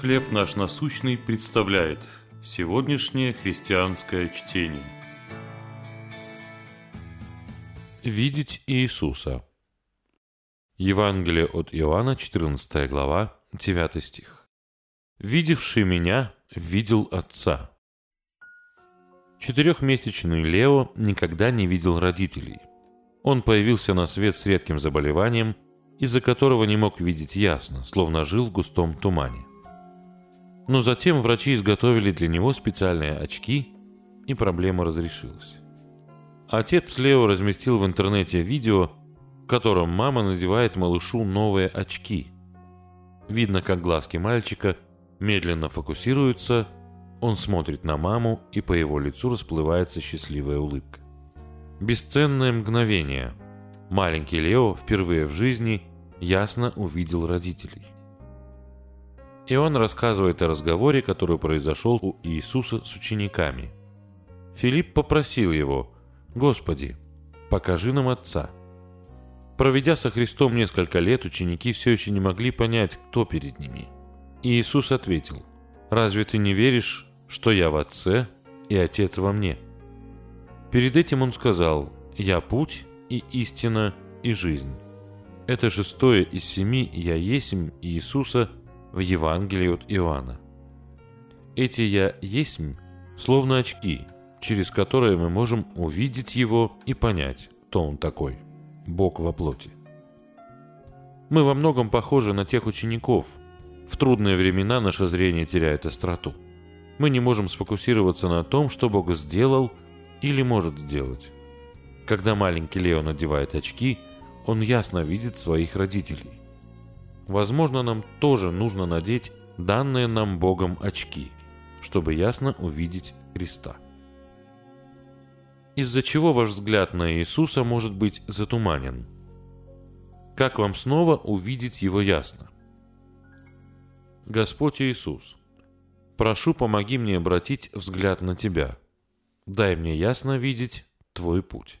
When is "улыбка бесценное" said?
50.58-52.52